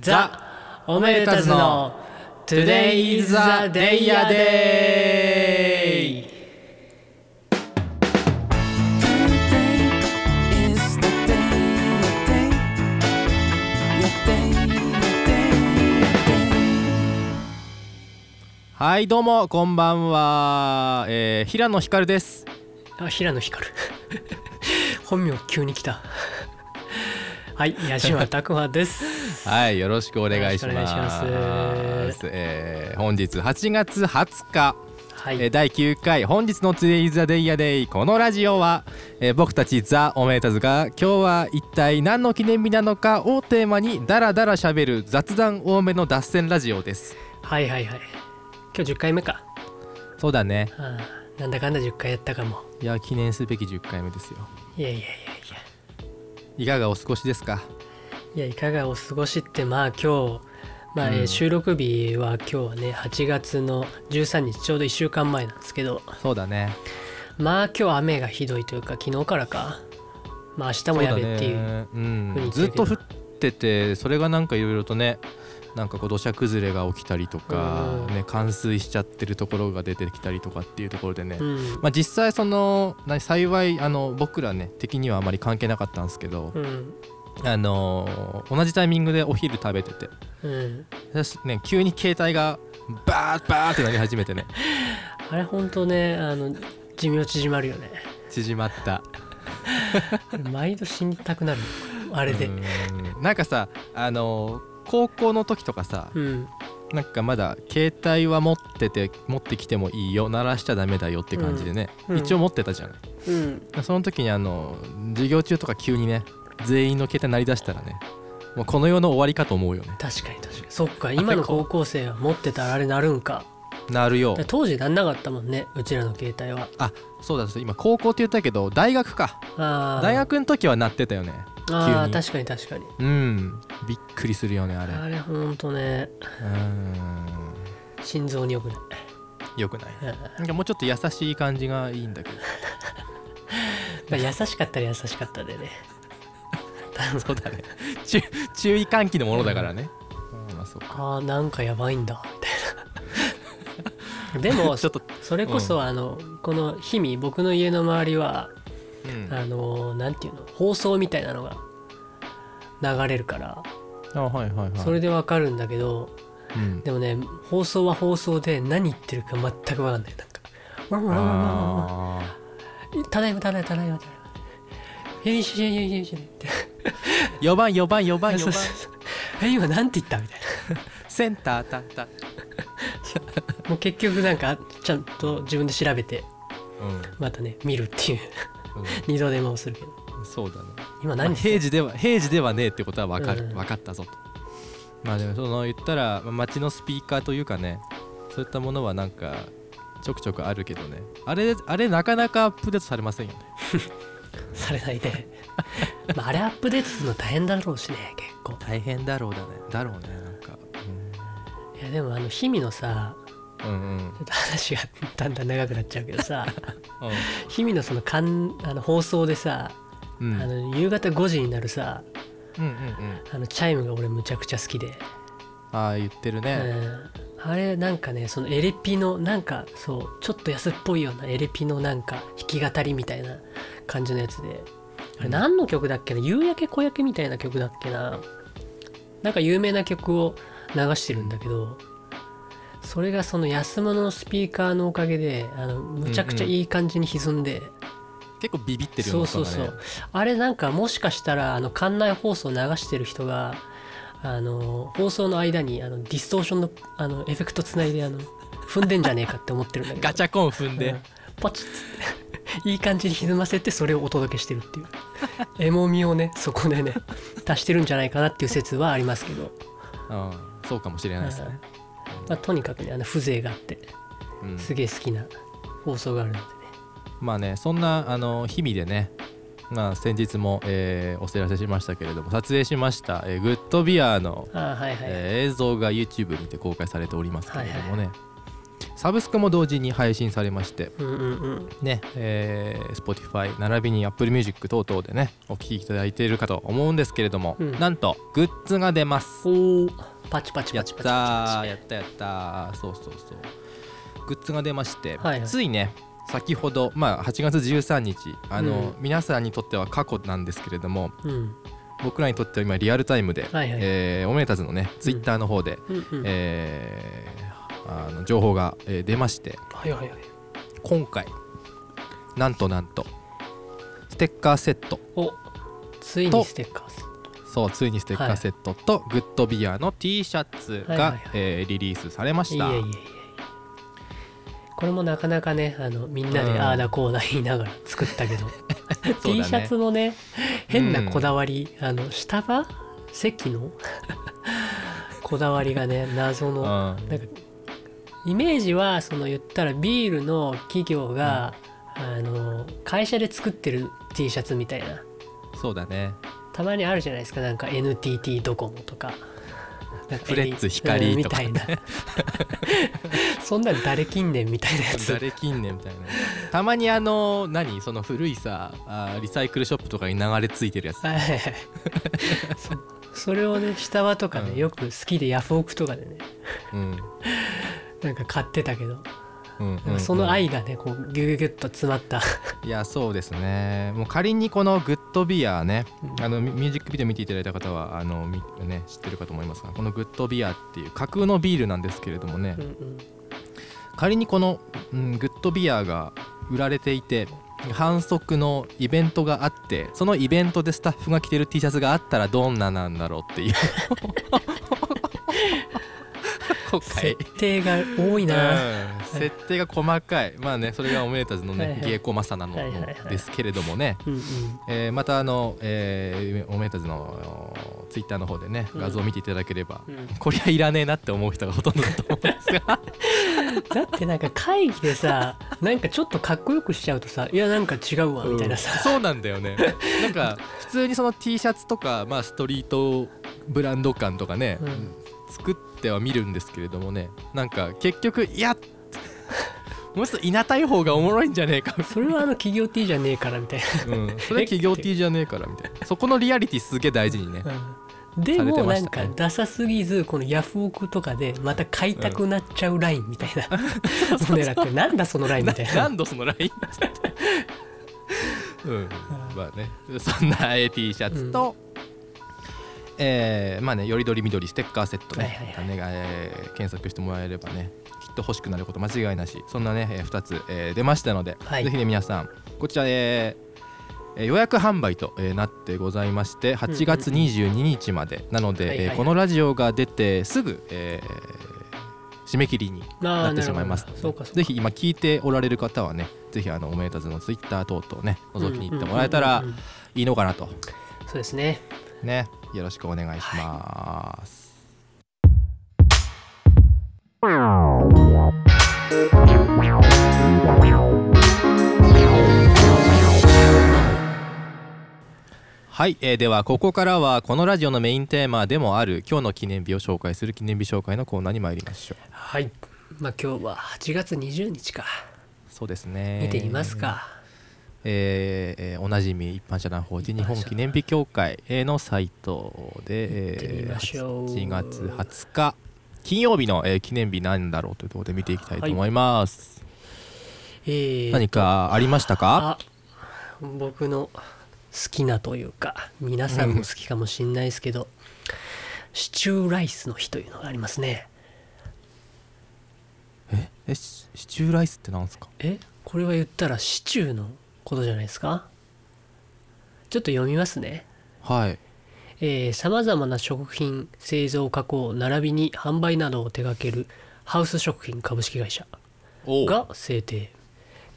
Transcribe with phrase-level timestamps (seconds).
[0.00, 1.92] ザ・オメルタズの
[2.46, 4.10] Today is a イ
[18.72, 22.46] はいどうもこんばんは、えー、平野ひです
[22.98, 23.52] あ平野ひ
[25.04, 26.00] 本名急に来た
[27.54, 31.24] はい矢島拓磨ですはいよろしくお願いします。
[32.24, 34.76] えー本日8月20日、
[35.14, 38.84] はい、えー第9回本日の Today is the day ya day このラジオは、
[39.20, 47.16] えー僕たちザ・おめでたずが今日は一体何の記念日なのかをテーマにダラダラしゃべる雑談多めの脱線ラジオです。
[47.42, 48.00] はいはいはい。
[48.76, 49.42] 今日10回目か。
[50.18, 50.70] そうだね。
[51.38, 52.60] なんだかんだ10回やったかも。
[52.82, 54.38] いや記念すべき10回目ですよ。
[54.76, 55.06] いやいやいや
[56.58, 57.52] いいかがお過ごしですか？
[57.52, 57.58] や
[58.36, 60.40] いやいかがお過ごしってまあ今日
[60.94, 66.02] まあ、えーうん収録日は今日はね8月の13日ちょうど1週間前なんですけど。
[66.20, 66.74] そうだね。
[67.38, 69.80] まあ今日雨がひどいというか昨日からか。
[70.56, 71.86] まあ明日もやべっていうそうだね。
[71.94, 72.50] うん。
[72.50, 72.98] ずっと降っ
[73.38, 75.18] ててそれがなんかいろいろとね
[75.76, 78.14] なんかこう土砂崩れが起きたりとか、うん。
[78.14, 81.56] ね、冠水しちゃってるところが出てきたりとかっていうところでね、うん。
[81.82, 86.94] まあ、実際その何幸いあの僕らね敵にはあまり関係なかったんですけど、うん
[87.44, 90.08] あのー同じタイミングでお昼食べてて。
[90.42, 90.86] うん。
[91.12, 92.58] 私ね急に携帯が
[93.06, 94.46] バーッバーってなり始めてね。
[95.30, 96.54] あれほんとねあの
[96.96, 97.90] 寿命縮まるよね。
[98.30, 99.02] 縮まった。
[100.50, 101.60] 毎度死にたくなる
[102.12, 102.46] あれで。
[102.46, 103.22] うん。
[103.22, 106.48] なんかさあのー高校の時とかさ、うん。
[106.92, 112.18] なんかまだ携帯は持ってて持ってきてもいいよ鳴らしちゃダメだよって感じでね、うん。
[112.18, 113.62] 一応持ってたじゃない、うん。
[113.84, 114.76] その時にあの
[115.10, 116.24] 授業中とか急にね
[116.66, 117.98] 全員の携帯鳴り出したらね
[118.56, 119.94] もうこの世の終わりかと思うよね。
[119.98, 120.66] 確かに確かに。
[120.68, 123.44] そっか今の高校生は持ってたらあれなるんか。
[123.88, 124.36] なるよ。
[124.46, 126.68] 当時なんなかったもんねうちらの携帯は。
[126.78, 129.40] あそうだ今高校って言ったけど大学か。
[129.56, 131.32] 大学の時は鳴ってたよね。
[131.72, 132.84] あー確かに確かに。
[132.98, 133.60] うん。
[133.86, 134.94] びっくりするよねあれ。
[134.94, 136.10] あれほんとね。
[136.42, 138.04] うん。
[138.04, 138.76] 心臓によくない。
[139.60, 139.94] よくない。
[140.02, 140.06] うん。
[140.08, 142.36] なんかもうちょっと優しい感じがいいんだけど。
[144.10, 145.70] まあ優しかったら優しかったでね
[147.18, 147.62] そうだね。
[148.04, 148.20] 注
[148.56, 149.90] 注意喚起のものだからね、
[150.50, 150.56] うん。
[150.56, 150.88] まあそうか。
[150.90, 152.22] あーなんかやばいんだ。
[154.34, 158.50] みたいなでもちょっと、それこそ、あのこの日々僕の家の周りは
[159.04, 159.34] うん。
[159.34, 161.56] あのなんていうの放送みたいなのが
[162.82, 163.62] 流れるから。
[164.14, 164.78] あはいはいはい。
[164.78, 166.10] それでわかるんだけど
[166.54, 166.80] うん。
[166.82, 167.18] でもね
[167.48, 170.14] 放送は放送で何言ってるか全くわかんない。
[170.16, 170.40] なんか
[170.90, 172.22] 「ワンワンワンワンワンワンあ
[173.10, 174.20] ただいまただいまただいまただいま」
[175.22, 176.69] よしよしよしよしってー
[177.42, 178.54] 4番4番4番4番。
[179.42, 180.18] え今なんて言った？
[180.18, 180.40] みたい
[181.08, 182.02] センターたった。
[182.02, 182.08] な
[183.68, 186.24] もう結局なんかちゃんと自分で調べて
[186.80, 187.02] うん。
[187.18, 188.20] またね見るっていう。
[189.06, 189.86] 二度手間をするけど。
[189.88, 190.68] うんそうだね。
[191.02, 193.54] 今まあ何して平時では平時ではねえってことは分かる、うん。
[193.54, 194.10] 分かったぞと。
[195.02, 197.80] まあでもその言ったらまあ街のスピーカーというかね
[198.34, 199.34] そういったものはなんか
[200.02, 201.02] ちょくちょくあるけどね。
[201.24, 203.40] あれあれなかなかアップデートされませんよね。
[204.52, 205.26] されないで
[206.16, 208.54] まああれアップデートするの大変だろうしね結構。
[208.54, 209.44] 大変だろうだね。
[209.70, 210.58] だろうねなんか、
[211.80, 213.14] いやでもあの日々のさ
[213.64, 213.90] うん、うん。
[213.92, 214.80] うんちょっと話が
[215.16, 216.46] だんだん長くなっちゃうけどさ
[217.02, 219.70] う日々のそのかんあの放送でさ、
[220.20, 220.42] んうん。
[220.42, 222.02] あの夕方5時になるさ
[222.58, 222.74] うんうんうん。
[223.32, 224.92] あのチャイムが俺むちゃくちゃ好きで、
[225.72, 227.10] ああ言ってるうね、ん、
[227.42, 233.36] あれなんかねそのエレピのなんかそうちょっと安っぽいようなエレピのなんか弾き語りみたいな
[233.86, 234.62] 感じのやつで
[235.20, 236.20] あれうん何の曲だっけな？
[236.20, 238.18] 夕焼け小焼けみたいな曲だっけな？
[239.22, 240.34] なんか有名な曲を
[240.74, 241.76] 流してるんだけど
[242.82, 247.62] それがその安物のスピーカーのおかげであのむちゃくちゃいい感じに歪んで、
[248.40, 249.78] 結構ビビってるそうよねそうそう。
[250.12, 253.54] あれなんかもしかしたらあの館内放送流してる人が
[254.22, 258.18] あの放送の間にあのディストーションのあのエフェクトつないであの
[258.68, 260.02] 踏んでんじゃねえかって思ってるんだけど。
[260.08, 261.00] ガチャコン踏んで、うん。
[261.36, 261.70] ポチッつっ
[262.29, 262.29] て
[262.64, 264.86] いい感じに歪ませてそれをお届けしてるっていう。
[265.58, 266.94] エモみをねそこでね
[267.46, 269.52] 足してるんじゃないかなっていう説はありますけど、
[270.10, 270.32] うん、
[270.68, 271.60] そうかもしれないですね、
[272.28, 273.78] まあ、とにかくねあの風情があって
[274.42, 275.26] うん、すげえ好きな
[275.84, 276.46] 放送があるのでね。
[277.20, 279.10] まあねそんなあの日々でね
[279.70, 288.10] まあ先日も、えーお知らせしましたけれども撮影しました、えーグッドビアの、ああはいはい、えー映像が YouTube にて公開されておりますけれどもね、
[289.00, 291.68] サブスクも同時に配信されましてうんうんうん。
[291.80, 297.80] ね、えー、Spotify 並びに Apple Music 等々でねお聴きいただいているかと思うんですけれども、うん。
[297.80, 299.48] なんとグッズが出ます。
[299.48, 299.88] おお
[300.28, 301.68] パチパチやっパチパチ。
[301.68, 304.26] やったやったーそうそうそう。
[304.26, 305.48] グッズが出まして、はいはい。
[305.48, 305.94] ついね
[306.28, 308.18] 先ほどまあ8月13日
[308.50, 308.94] あの、うん。
[309.00, 311.54] 皆さんにとっては過去なんですけれどもうん。
[312.04, 313.80] 僕らにとっては今リアルタイムで、はいはい。
[313.80, 316.22] えーおめでたずのねツイッターの方で、うんうん。
[316.26, 317.39] えー
[317.90, 320.18] あの情報が、えー出ましてはいはいはい。
[320.82, 321.26] 今回
[322.36, 323.04] なんとなんと
[324.08, 325.00] ステッカーセット。
[325.16, 325.32] お
[326.00, 326.96] ついにステッカーズ
[327.52, 328.74] そうついにステッカーセット。
[328.74, 331.20] とグッドビアの T シャツが、はいはいはい。
[331.34, 332.68] えーリリースされました。
[332.70, 333.20] いえいえいえ
[334.76, 336.60] これもなかなかねあのみんなでうん。
[336.60, 340.14] ああだこうだ言いながら作ったけど、 そうだ T ねシャツのね
[340.68, 342.66] 変なこだわり、あの下が
[343.12, 343.70] 席の？
[345.22, 346.66] こだわりがね謎の、うん。
[346.66, 347.26] なんか
[348.26, 351.54] イメージはその言ったらビールの企業が、
[351.94, 355.02] あの会社で作ってる T シャツみたいな。
[355.60, 356.12] そうだね。
[356.52, 357.40] たまにあるじゃないですか。
[357.40, 359.12] なんか NTT ドコモとか。
[360.24, 361.42] フレッツ光うんとか。
[361.42, 361.82] みたいな。
[363.42, 365.12] そんなの誰近年みたいなやつ。
[365.12, 366.00] 誰近年みたいな。
[366.50, 367.80] たまにあの何？
[367.80, 370.98] その古いさあーリサイクルショップとかに流れ着いてるやつ。
[371.04, 371.54] はいはいはい。
[373.14, 374.56] そそれをね下輪とかね、うん。
[374.56, 376.18] よく好きでヤフオクとかでね。
[376.72, 376.98] うん
[378.02, 378.98] なんか買ってたけど、
[379.60, 382.22] うんうんその愛がねこうギュギュギュッと詰まった。
[382.64, 383.92] いやそうですね。
[383.94, 386.24] もう仮にこのグッドビアねうん。
[386.24, 392.56] あのミミュージックビデオ見ていただいた方はあのみね知ってるかと思いますがこのグッドビアっていう架空のビールなんですけれどもね。
[392.58, 392.98] うんうん。
[393.96, 394.60] 仮にこの、
[394.94, 396.12] うん、グッドビアが
[396.50, 397.28] 売られていて
[397.72, 403.54] 反則のイベントがあってそのイベントでスタッフが着てる T シャツがあったらどんななんだろうっていう
[406.80, 408.56] 設定が多いな、う
[409.02, 409.04] ん。
[409.04, 410.34] 設定が細かい。
[410.38, 411.80] まあねそれがおめでたずのね、はいはい。
[411.92, 412.54] 芸妓マサなの
[413.08, 414.20] ですけれどもね、うんうん。
[414.68, 417.56] えーまたあの、えーおめでたずの
[417.90, 418.80] ツイッターの方でねうん。
[418.80, 420.08] 画像を見ていただければ、うん。
[420.18, 422.80] こりゃいらねえなって思う人がほとんどだと思うんですが。
[423.74, 429.56] だってなんか会議でさなんかちょっとかっこよくしちゃうとさいやなんか違うわみたいなさ、そうなんだよね。
[430.02, 433.08] なんか普通にその T シャツとか、まあ、ストリート
[433.48, 434.94] ブランド感とかね、うん
[435.30, 438.56] 作っては見るんですけれどもねなんか結局いや
[439.94, 441.82] もうちょっといなたい方がおもろいんじゃねえか。
[441.82, 445.82] それはあの企業 T じゃねえからみたいな、うん、それは企業 T じゃねえからみたいな。
[445.86, 447.52] そこのリアリティすげえ大事にねな、
[448.16, 448.24] うん。
[448.24, 453.48] でもなんかダサすぎずこのヤフオクとかでまた買いたくなっちゃうラインみたいな、
[454.30, 455.74] 俺らってなんだそのラインみたいな。
[455.74, 456.50] 何度そのライン
[458.66, 458.88] うん。
[459.36, 459.70] まあね。
[459.98, 461.56] そんなえー T シャツと、
[463.02, 465.68] えーまあねよりどりみどりステッカーセットね,、はいはいはい。
[465.68, 467.72] ねえー検索してもらえればね
[468.06, 469.42] きっと欲しくなること間違いなし。
[469.48, 471.64] そんなね、え2つ、えー出ましたので、はい。
[471.64, 473.50] ぜひね皆さんこちら、えー
[474.16, 478.94] えー予約販売と、えーなってございまして8月22日まで、なので、はいはいはい。
[478.94, 481.40] えーこのラジオが出てすぐ、えー
[482.26, 483.84] 締め切りになってしまいます
[484.32, 489.58] ぜひ今聞いておられる方はねぜひあのおめでたずのツイッター等々ね覗きに行ってもらえたらうんうんうんうん。
[489.96, 490.48] いいのかなと。
[491.08, 491.60] そうですね
[492.02, 494.50] ねよろしくお願いします、
[505.80, 511.98] はい、えーではここからはこのラジオのメインテーマでもある今日の記念日を紹介する記念日紹介のコーナーに参りましょう。
[512.10, 512.50] はい。
[512.98, 514.84] まあ今日は8月20日か。
[515.48, 516.20] そうですね。
[516.22, 517.19] 見てみますか、
[517.84, 524.26] えーえーおなじみ一般社団法人日本記念日協会のサイトで、見てみましょう。
[524.26, 525.54] 8月20日
[526.04, 529.62] 金曜日の、えー記念日なんだろうというところで見ていきたいと思います、
[530.66, 532.58] えー何かありましたか？
[532.58, 532.64] あ
[533.40, 534.20] 僕の好
[534.90, 537.88] きなというか皆さんも好きかもしんないですけど、
[538.92, 541.06] シチューライスの日というのがありますね。
[543.32, 545.28] ええシシチューライスってなんですか？
[545.38, 547.26] えこれは言ったらシチューの
[547.70, 548.46] ことじゃないですか？
[549.88, 550.84] ちょっと読みますね。
[551.22, 552.52] はい。
[552.52, 556.86] さまざまな食品製造加工並びに販売などを手掛ける
[557.24, 558.66] ハウス食品株式会社
[559.24, 560.30] おが制定。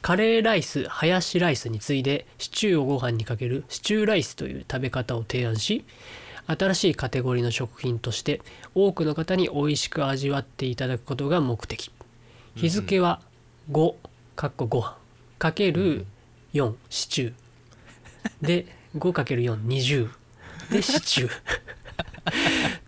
[0.02, 5.82] カレーライスハヤシライスに次いでシチューをご飯にかけるシチューライスという食べ方を提案し
[6.46, 8.42] 新しいカテゴリーの食品として
[8.74, 11.90] 多くの方に美味しく味わっていただくことが目的。
[12.54, 13.22] 日付は
[13.72, 13.94] 5
[14.36, 14.98] かっこご飯。
[15.38, 16.04] かける
[16.54, 20.08] 4シチューで 5×420
[20.70, 21.30] でシチュー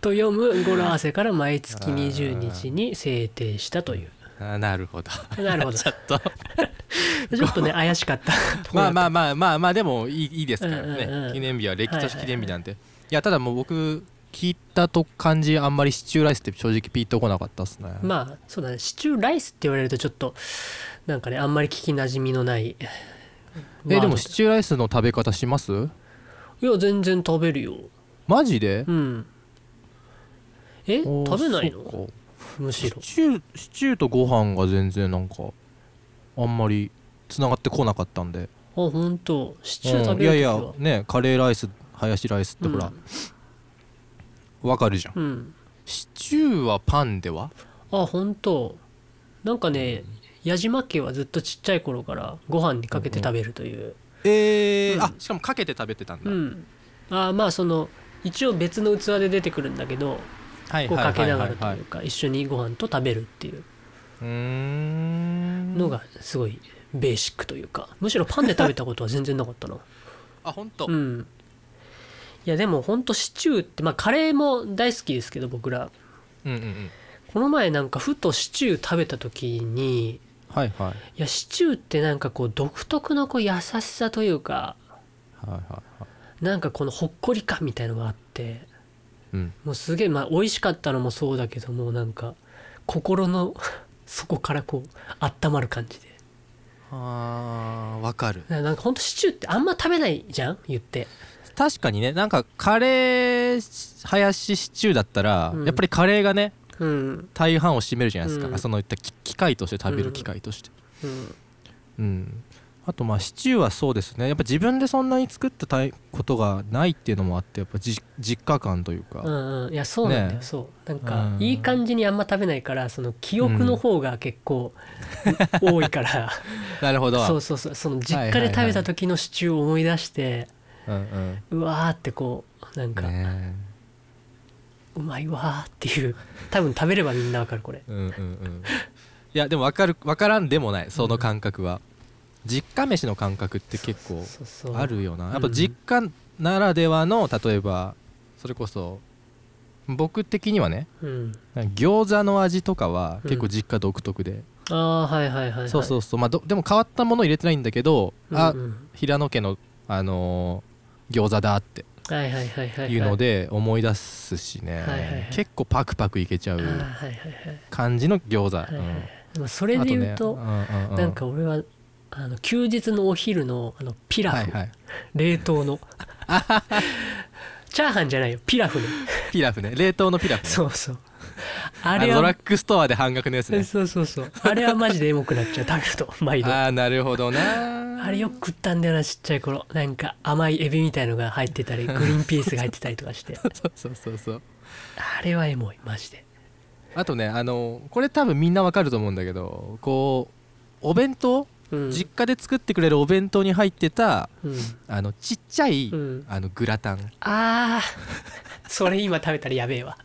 [0.01, 4.11] と読む語呂合わせから毎月20日に制定したという。
[4.39, 5.11] あなるほど。
[5.43, 5.77] なるほど。
[5.79, 6.21] ちょっと。
[7.37, 8.33] ちょっとね怪しかった。
[8.73, 12.75] まあまああまあまあまあでもいいいいですからね、うんうんうん記念日は歴史記念日なんて、い
[13.11, 18.79] やただもう僕聞いたと感じあんまりシチューライスって正直ピンとこなかったっすね、まあそうだね。
[18.79, 20.35] シチューライスって言われるとちょっと
[21.07, 22.77] なんかねあんまり聞きなじみのない
[23.89, 25.73] えでもシチューライスの食べ方します？
[26.63, 27.75] いや全然食べるよ。
[28.27, 28.85] マジで？
[28.87, 29.27] うん。
[30.87, 32.09] え食べないの？
[32.59, 33.01] むしろ。
[33.01, 35.37] シチューシチューとご飯が全然なんか
[36.37, 36.91] あんまり
[37.29, 38.49] つながってこなかったんで。
[38.75, 39.57] あ本当。
[39.63, 40.23] シチュー食うん。
[40.23, 42.93] いやいやねカレーライスハヤシライスってほら
[44.63, 45.55] わ、かるじゃんうん、うん。
[45.85, 47.51] シチューはパンでは？
[47.93, 48.77] あ本当。
[49.45, 50.03] なんかね
[50.47, 53.97] 矢島家はずっとちっちゃい頃からご飯にかけて食べるという。
[54.23, 55.03] えーうん。
[55.03, 56.65] あしかもかけて食べてたんだ、うん。
[57.11, 57.89] あまあその
[58.23, 60.21] 一応別の器で出てくるんだけど
[60.69, 63.65] はいこうかけながらというか一緒にご飯と食べるっていう
[65.77, 66.61] のがすごい
[66.95, 67.89] ベーシックというか。
[67.99, 69.79] むしろパンで食べたことは全然なかったな。
[70.45, 71.27] あ本当、うん。
[72.47, 75.91] いやでもほんとシチューってまあカレーも大好きですけど僕ら。
[76.45, 76.91] うんうんうん。
[77.33, 80.21] この前なんかふとシチュー食べた時に
[80.57, 81.19] はいはい。
[81.19, 84.77] いやシチューってなんかこう独特のこう優しさというか
[85.45, 85.83] はいはいは
[86.41, 86.45] い。
[86.45, 88.67] なんかこのほっこり感みたいのがあって
[89.33, 89.53] うん。
[89.65, 92.35] もうすげえまあ美味しかったのもそうだけどもなんか
[92.87, 93.55] 心の
[94.07, 94.89] 底からこう
[95.21, 96.07] 温まる感じで。
[96.93, 98.45] あーわかる。
[98.49, 100.59] なんかほんとシチューってあんま食べないじゃん？
[100.69, 101.07] 言って。
[101.57, 105.65] 確かにねなんかカレーハヤシシチューだったら、うん。
[105.65, 106.66] やっぱりカレーがねうん
[107.35, 108.59] 大半を占めるじゃないですか、うん。
[108.59, 110.71] そのいったき機械として食べる機械として。
[111.05, 111.35] うん。
[111.99, 112.45] うん、
[112.85, 114.29] あとまあシチューはそうですね。
[114.29, 119.73] やっぱ自分でそんなに作ったたいことがないっていうのもあってやっぱじ実家感というか、うんうん。
[119.73, 120.89] いやそうなんだよ、ねそう。
[120.89, 121.43] なんかうん。
[121.43, 124.75] いい感じにあんま食べないからその記憶の方が結構
[125.63, 126.31] 多いから。
[126.83, 127.27] なるほど。
[127.27, 127.75] そうそうそう。
[127.75, 130.49] その実家で食べた時のシチューを思い出して、
[130.87, 133.66] うんうわーってこうなんうんか、ね
[134.97, 136.15] うまいわーっていう
[136.51, 137.83] 多分食べればみんなわかるこれ。
[137.87, 138.63] うんうんうん。
[139.35, 141.81] いやでも分かる分からんでもないその感覚は、
[142.47, 144.25] 実家飯の感覚って結構
[144.75, 145.27] あるよな。
[145.27, 147.95] うんやっぱ実家ならではの例えば
[148.39, 148.99] それこそ
[149.89, 151.33] 僕的にはねうん。
[151.75, 153.31] 餃子の味とかはうん。
[153.31, 156.21] 結構実家独特で、ああはいはいはい、はい、そうそうそう。
[156.21, 158.77] まあどでも変わったもの入れてないんだけど、あうんうん。
[158.95, 160.77] 平野家のあのー
[161.09, 161.83] 餃子だって。
[161.83, 162.99] はいはいはいはいい。
[162.99, 165.29] うので思い出すしね、はいはいはい。
[165.33, 166.61] 結構パクパクいけちゃう
[167.71, 168.81] 感じの餃子、はいはい。
[168.81, 169.03] うん。
[169.35, 170.97] でもそれで言うと、あねうんうんうん。
[170.97, 171.63] なんか俺は
[172.11, 174.73] あの休日のお昼のあのピラフ、はいはい。
[175.15, 175.81] 冷凍の。
[177.69, 178.39] チャーハンじゃないよ。
[178.47, 178.81] ピラフ。
[178.81, 178.87] ね
[179.33, 179.75] ピラフね。
[179.75, 180.99] 冷凍のピラフ、ね、そうそう
[181.83, 183.63] ああれはのドラッグストアで半額のやつね。
[183.65, 184.33] そうそうそう。
[184.43, 186.51] あれはマジでエモくなっちゃう食べると 毎度。
[186.51, 188.11] あああなるほどな。
[188.11, 189.67] れよく食ったんだよなちっちゃい頃。
[189.73, 193.37] なんか甘いエビみたいのが入ってたり グリーンピースが入ってたりとかして。
[193.37, 194.43] そうそうそうそう。
[194.97, 196.25] あれはエモいマジで。
[196.95, 200.29] あとねあのこれ多分みんなわかると思うんだけどこ
[200.83, 201.91] うお弁当、うん。
[201.91, 204.57] 実家で作ってくれるお弁当に入ってたうん。
[204.89, 206.27] あのちっちゃい、うん。
[206.29, 207.11] あのグラタン。
[207.21, 208.69] あー。
[208.69, 209.97] それ今食べたらやべえわ、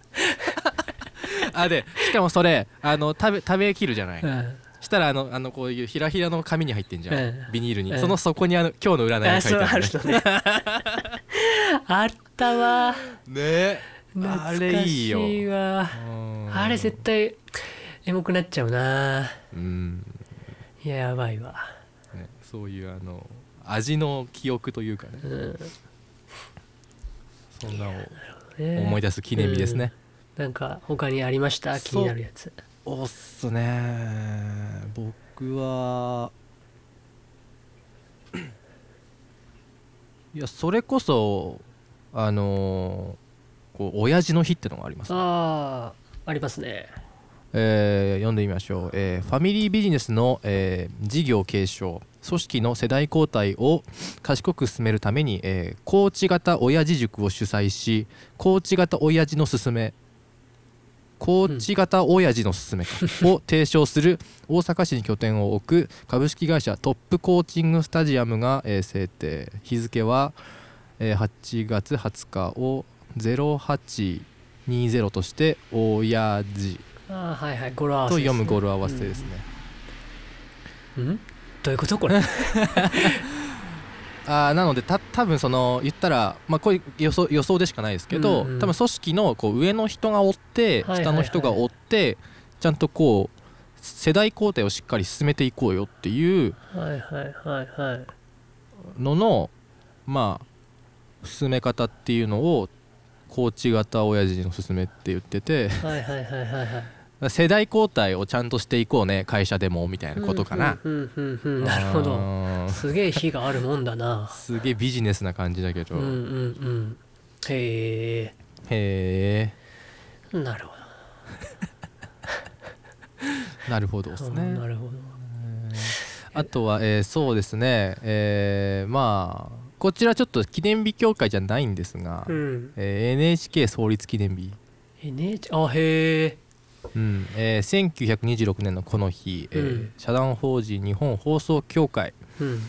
[1.55, 7.51] あでしかもそれあの食べ食べきるじゃない、うん、したらあのあのこういうひらひらの紙に入ってんじゃん、うん。
[7.51, 7.99] ビニールに、うん。
[7.99, 10.21] その底にあの今日の占いが書いてあるね。
[11.87, 12.95] あ ったわ。
[13.27, 13.79] ね。
[14.13, 15.19] 懐かあれいいよ。
[15.19, 15.89] しいわ。
[16.07, 16.49] うん。
[16.53, 17.35] あれ絶対
[18.05, 19.29] エモくなっちゃうな。
[19.53, 20.03] うん、
[20.83, 21.53] いややばいわ。
[22.13, 23.29] ね、そういうあの
[23.63, 25.19] 味の記憶というかね。
[25.23, 25.59] うん。
[27.59, 27.93] そんなを
[28.57, 28.79] ね。
[28.79, 29.93] 思い出す記念日ですね、
[30.37, 31.79] なんか他にありました？
[31.79, 32.51] 気になるやつ。
[32.85, 34.81] おっすね。
[34.95, 36.31] 僕は
[40.33, 41.59] いやそれこそ
[42.13, 45.93] あのーこう親父の日ってのがあります、あ
[46.25, 46.87] あありますね。
[47.53, 53.83] えー読んでみましょう、えーファミリービジネスの、えー事業継承組織の世代交代を
[54.21, 58.07] 賢く進めるために、えーコーチ型親父塾を主催し
[58.37, 59.93] コーチ型親父の勧め
[61.23, 62.91] コーチ型親父の勧めか
[63.29, 69.51] を提唱する大阪市に拠点を置く株式会社トップコーチングスタジアムが、えー制定。
[69.61, 70.33] 日付は、
[70.99, 72.85] えー8月20日を
[73.19, 79.27] 0820として親父ああはいはい語呂合わと読む語呂合わせですね、
[80.97, 81.19] うん、うん？
[81.61, 82.15] どういうことこれ？
[84.25, 88.59] あーなのでた多分その言ったら、まあ、これ予想予想でしかないですけど、うんうん。
[88.59, 91.03] 多分組織のこう上の人が追ってはいはいはい。
[91.03, 92.17] 下の人が追って
[92.59, 93.41] ちゃんとこう
[93.81, 98.05] 世代交代をしっかり進めていこうよっていうはいはいはいはい。
[99.01, 99.49] のの
[100.05, 102.69] まあ進め方っていうのを
[103.29, 105.69] コーチ型親父の勧めって言ってて。
[105.69, 110.77] はいはいはいはいはい世代交代をちゃんとしていこうね会社でもみたいなことかな。
[110.83, 112.17] うんうんうんなるほど。
[112.65, 114.27] どすげえ火があるもんだな。
[114.29, 116.97] すげえビジネスな感じだけど、うんうんうん。
[117.49, 118.33] へへ
[118.69, 119.53] え。
[120.33, 120.71] なるほ
[123.67, 124.53] えなるほどですど、ね。
[124.53, 124.91] なるほど。
[126.33, 132.73] あとは、えーそうですね、えーまあこちらちょっと記念日協会じゃないんですが、うん。
[132.77, 134.51] えー NHK 創立記念日、
[135.03, 136.37] NH あへえ
[136.95, 137.27] うん。
[137.35, 139.93] えー1926年のこの日、えーうん。
[139.97, 142.59] 社団法人日本放送協会うん。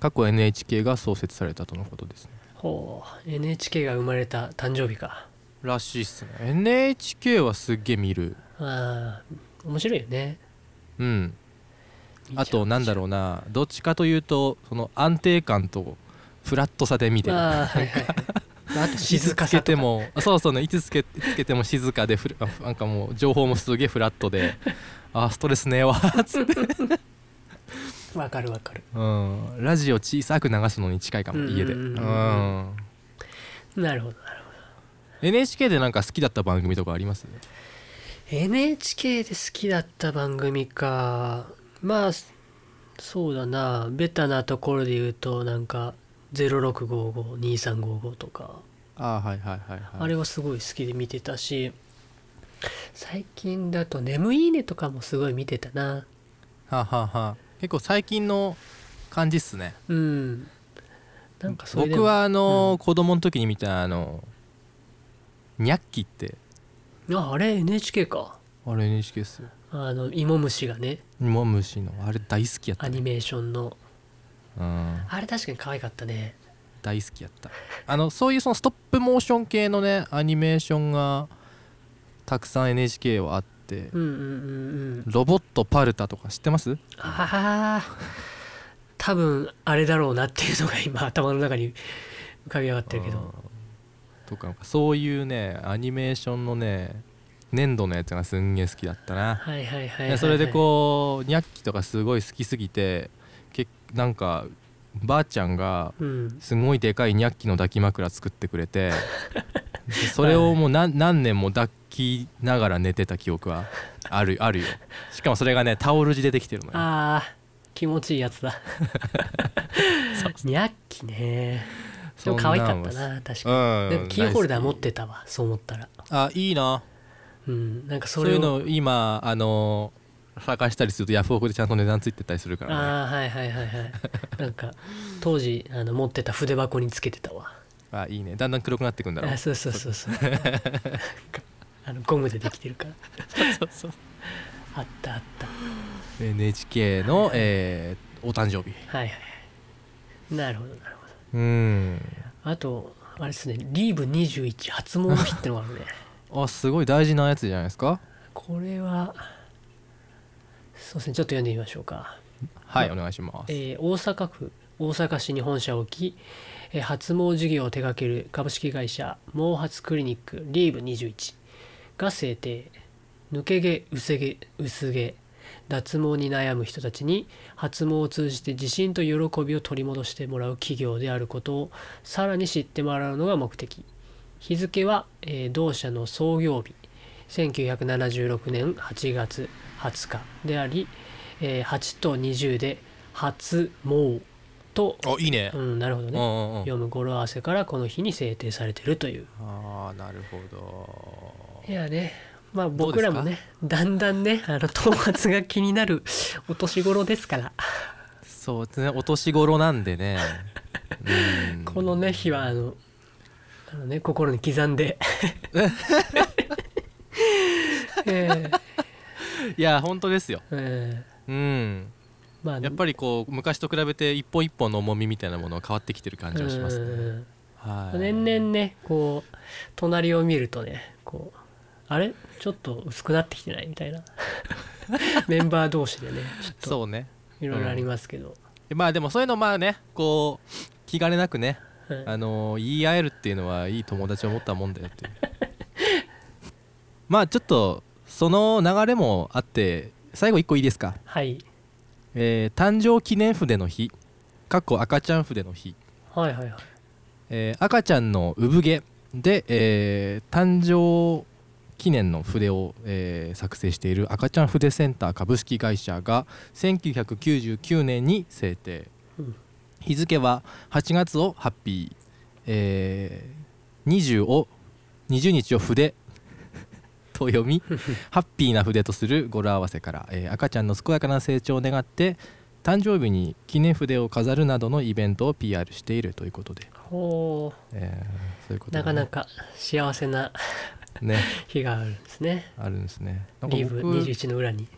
[0.00, 2.30] 過去 NHK が創設されたとのことですね。
[2.54, 3.30] ほう。
[3.30, 5.26] NHK が生まれた誕生日か。
[5.62, 6.30] らしいっすね。
[6.40, 8.36] NHK はすっげえ見る。
[8.58, 10.38] あー面白いよね。
[10.98, 11.34] うん。
[12.36, 13.42] あとなんだろうな。
[13.50, 15.96] どっちかというとその安定感と
[16.44, 17.36] フラットさで見てる。
[17.36, 18.06] あーはいはい
[18.76, 19.62] あと静かさとか。
[19.64, 20.04] ても。
[20.20, 20.62] そうそうね。
[20.62, 24.56] いつつけつけても静かでふるあなんかもう情報もすげえフラットで。
[25.14, 26.54] あストレスねえわつって、
[28.14, 28.82] わかるわかる。
[28.94, 31.94] うん、ラジオ小さく流すのに近いかも家で、ううん
[33.74, 34.42] なるほどなる
[35.22, 37.26] ほ NHK でなんか好きだった番組とかあります？
[37.26, 37.30] ど
[38.30, 41.46] NHK で好きだった番組か。
[41.82, 42.10] まあ
[42.98, 43.88] そうだな。
[43.90, 45.94] ベタなところで言うとなんか
[46.32, 48.60] 06552355とか。
[48.96, 49.80] あはいはいはいはい。
[50.00, 51.72] あれはすごい好きで見てたし
[52.92, 56.04] 最近だと「眠いいね」とかもすごい見てたな。
[56.66, 57.10] はあはあは。
[57.12, 58.56] あ結構最近の
[59.10, 59.74] 感じっすね。
[59.88, 60.48] うん。
[61.40, 62.78] なんかそれでも僕はあの、うん。
[62.78, 64.24] 子供の時に見たあの
[65.58, 66.36] ニャッキって。
[67.12, 68.38] ああれ NHK か。
[68.66, 69.48] あれ NHK っすよ。
[69.70, 70.98] あの芋虫がね。
[71.20, 72.88] 芋虫のあれ大好きやった、ね。
[72.88, 73.64] アニメーションの。
[73.64, 73.72] うん、
[74.58, 76.34] あれ確かに可愛かったね。
[76.82, 77.50] 大好きやった。
[77.86, 81.28] あのそういうそのストップモーション系のねアニメーションが
[82.26, 84.16] たくさん NHK はあってうんうんうんう
[85.00, 85.04] ん。
[85.06, 86.76] ロボットパルタとか知ってます？
[86.98, 87.96] ああ
[88.96, 91.74] 多分あれだろうなっていうのが今頭の中に
[92.46, 93.18] 浮かび上がってるけど。
[93.18, 93.32] うん。
[94.26, 97.02] とかそういうねアニメーションのね
[97.50, 99.36] 粘土のやつがすんげえ好きだったな。
[99.36, 103.17] はいはいそれでこうニャッキとかすごい好きすぎてけ
[103.94, 104.44] なんか
[104.94, 108.90] ばあちゃんがう、うん、すごいでかいニャッキの抱き枕作ってくれて
[109.86, 113.64] で それをもう何何年も抱きながら寝てた記憶は
[114.10, 114.66] あるあるよ。
[115.12, 116.72] しかもそれがねタオル地でできてるのよ。
[116.74, 117.38] あー
[117.74, 118.60] 気持ちいいやつだ。
[120.44, 121.64] ニャッキね。
[122.24, 123.90] でも可愛かったな確かうん。
[123.90, 125.84] にでもキーホルダー持ってたわそう思ったら。
[125.86, 126.82] きあいいな。
[127.46, 127.86] うん。
[127.86, 129.92] なんかそそうれをいうの今あの
[130.40, 132.76] 探したりするとヤフオクでちゃんと値段ついてたりするからね。
[132.76, 133.92] ああはいはいはいはい。
[134.38, 134.72] なんか
[135.20, 137.52] 当時あの持ってた筆箱につけてたわ。
[137.92, 138.36] あいいね。
[138.36, 139.32] だんだん黒くなってくんだろう。
[139.32, 140.14] あそうそうそうそう。
[141.84, 142.92] あのゴムでできてるから。
[143.54, 143.92] そうそう
[144.74, 145.46] あったあった。
[146.22, 148.74] NHK の、えーお誕生日。
[148.88, 149.14] はいはいは
[150.32, 150.34] い。
[150.34, 150.96] なるほどなる
[151.32, 151.98] ほうん。
[152.44, 153.56] どあとあれですね。
[153.70, 155.80] リーブ21初詣の日ってのがあるね。
[156.34, 158.00] あすごい大事なやつじゃないですか。
[158.34, 159.14] これは
[160.78, 162.16] そうですねちょっと読んでみましょうか。
[162.66, 163.52] はいお願いします。
[163.52, 166.16] えー大阪府大阪市に本社を置き、
[166.72, 171.34] えー発毛事業を手掛ける株式会社毛髪クリニックリーブ21
[171.98, 172.70] が制定。
[173.32, 175.14] 抜け毛薄毛薄毛
[175.68, 181.70] 脱毛に悩む人たちに発毛を通じて自信と喜びを取り戻してもらう企業であることを
[182.04, 183.84] さらに知ってもらうのが目的。
[184.38, 186.72] 日付は、えー同社の創業日
[187.28, 189.48] 1976年8月
[189.80, 190.88] 20日であり、
[191.40, 192.78] えー8と20で
[193.12, 194.20] 初毛
[194.74, 195.50] と、あいいね。
[195.52, 196.60] うん、なるほどね、うんうんうん。
[196.60, 199.26] 読む語呂合わせからこの日に制定されてるという。
[199.40, 201.64] ああなるほど。
[201.68, 202.12] いやね
[202.52, 206.02] まあ僕らもねだんだんねあの頭髪が気になる
[206.48, 207.52] お年頃ですから。
[208.22, 208.88] そうですね。
[208.88, 210.18] お年頃なんでね。
[211.56, 211.64] うん。
[211.66, 212.74] このね日はあの
[213.72, 214.96] あのね心に刻んで
[218.08, 218.50] え
[219.56, 220.42] いや本当ですよ。
[220.50, 221.04] ええ。
[221.28, 221.36] うん。
[221.36, 221.98] え
[222.42, 226.84] まあやっぱりこう昔と比べて一本一本の重みみたいなものは変わってきてる感じはしますね。
[226.84, 227.26] うん。
[227.56, 227.98] はい。
[227.98, 229.36] 年々ねこう
[229.76, 231.38] 隣を見るとねこう
[231.88, 232.12] あれ？
[232.38, 233.66] ちょっと薄くなってきてない？
[233.66, 234.02] みたいな。
[235.28, 236.68] メンバー同士でねちょっと。
[236.68, 237.06] そうね。
[237.40, 238.34] いろいろありますけど、
[238.70, 240.50] まあでもそういうのまあねこう
[240.86, 242.04] 気兼ねなくねはい。
[242.06, 245.12] あの言い合えるっていうのはいい友達を持ったもんだよっていう。
[247.08, 247.82] まあちょっと
[248.18, 251.38] その流れもあって最後1個いいですか、はい。
[252.16, 253.92] えー誕生記念筆の日
[254.48, 255.76] かっこ赤ちゃん筆の日、
[256.12, 256.62] はいはいはい。
[257.30, 258.82] えー赤ちゃんの産毛
[259.14, 261.24] で、えー誕生
[261.76, 268.88] 記念の筆を、えー作成している赤ちゃん筆センター株式会社が1999年に制定、
[269.20, 269.36] うん。
[269.78, 271.96] 日付は8月をハッピー、
[272.48, 274.48] えー20を
[275.08, 275.94] 20日を筆
[277.18, 277.62] と読み
[278.10, 282.16] ハッピーな筆とする語呂合わせから、えー赤ちゃんの健やかな成長を願って
[282.62, 288.78] 誕生日に記念筆を飾るなどのイベントを PR しているということで、ほえーそういうこうとでね。
[288.78, 290.32] なかなか幸せな
[291.00, 291.18] ね。
[291.48, 292.52] 日があるんですね。
[292.58, 293.26] あるんですね。
[293.48, 294.68] リブ僕21の裏に。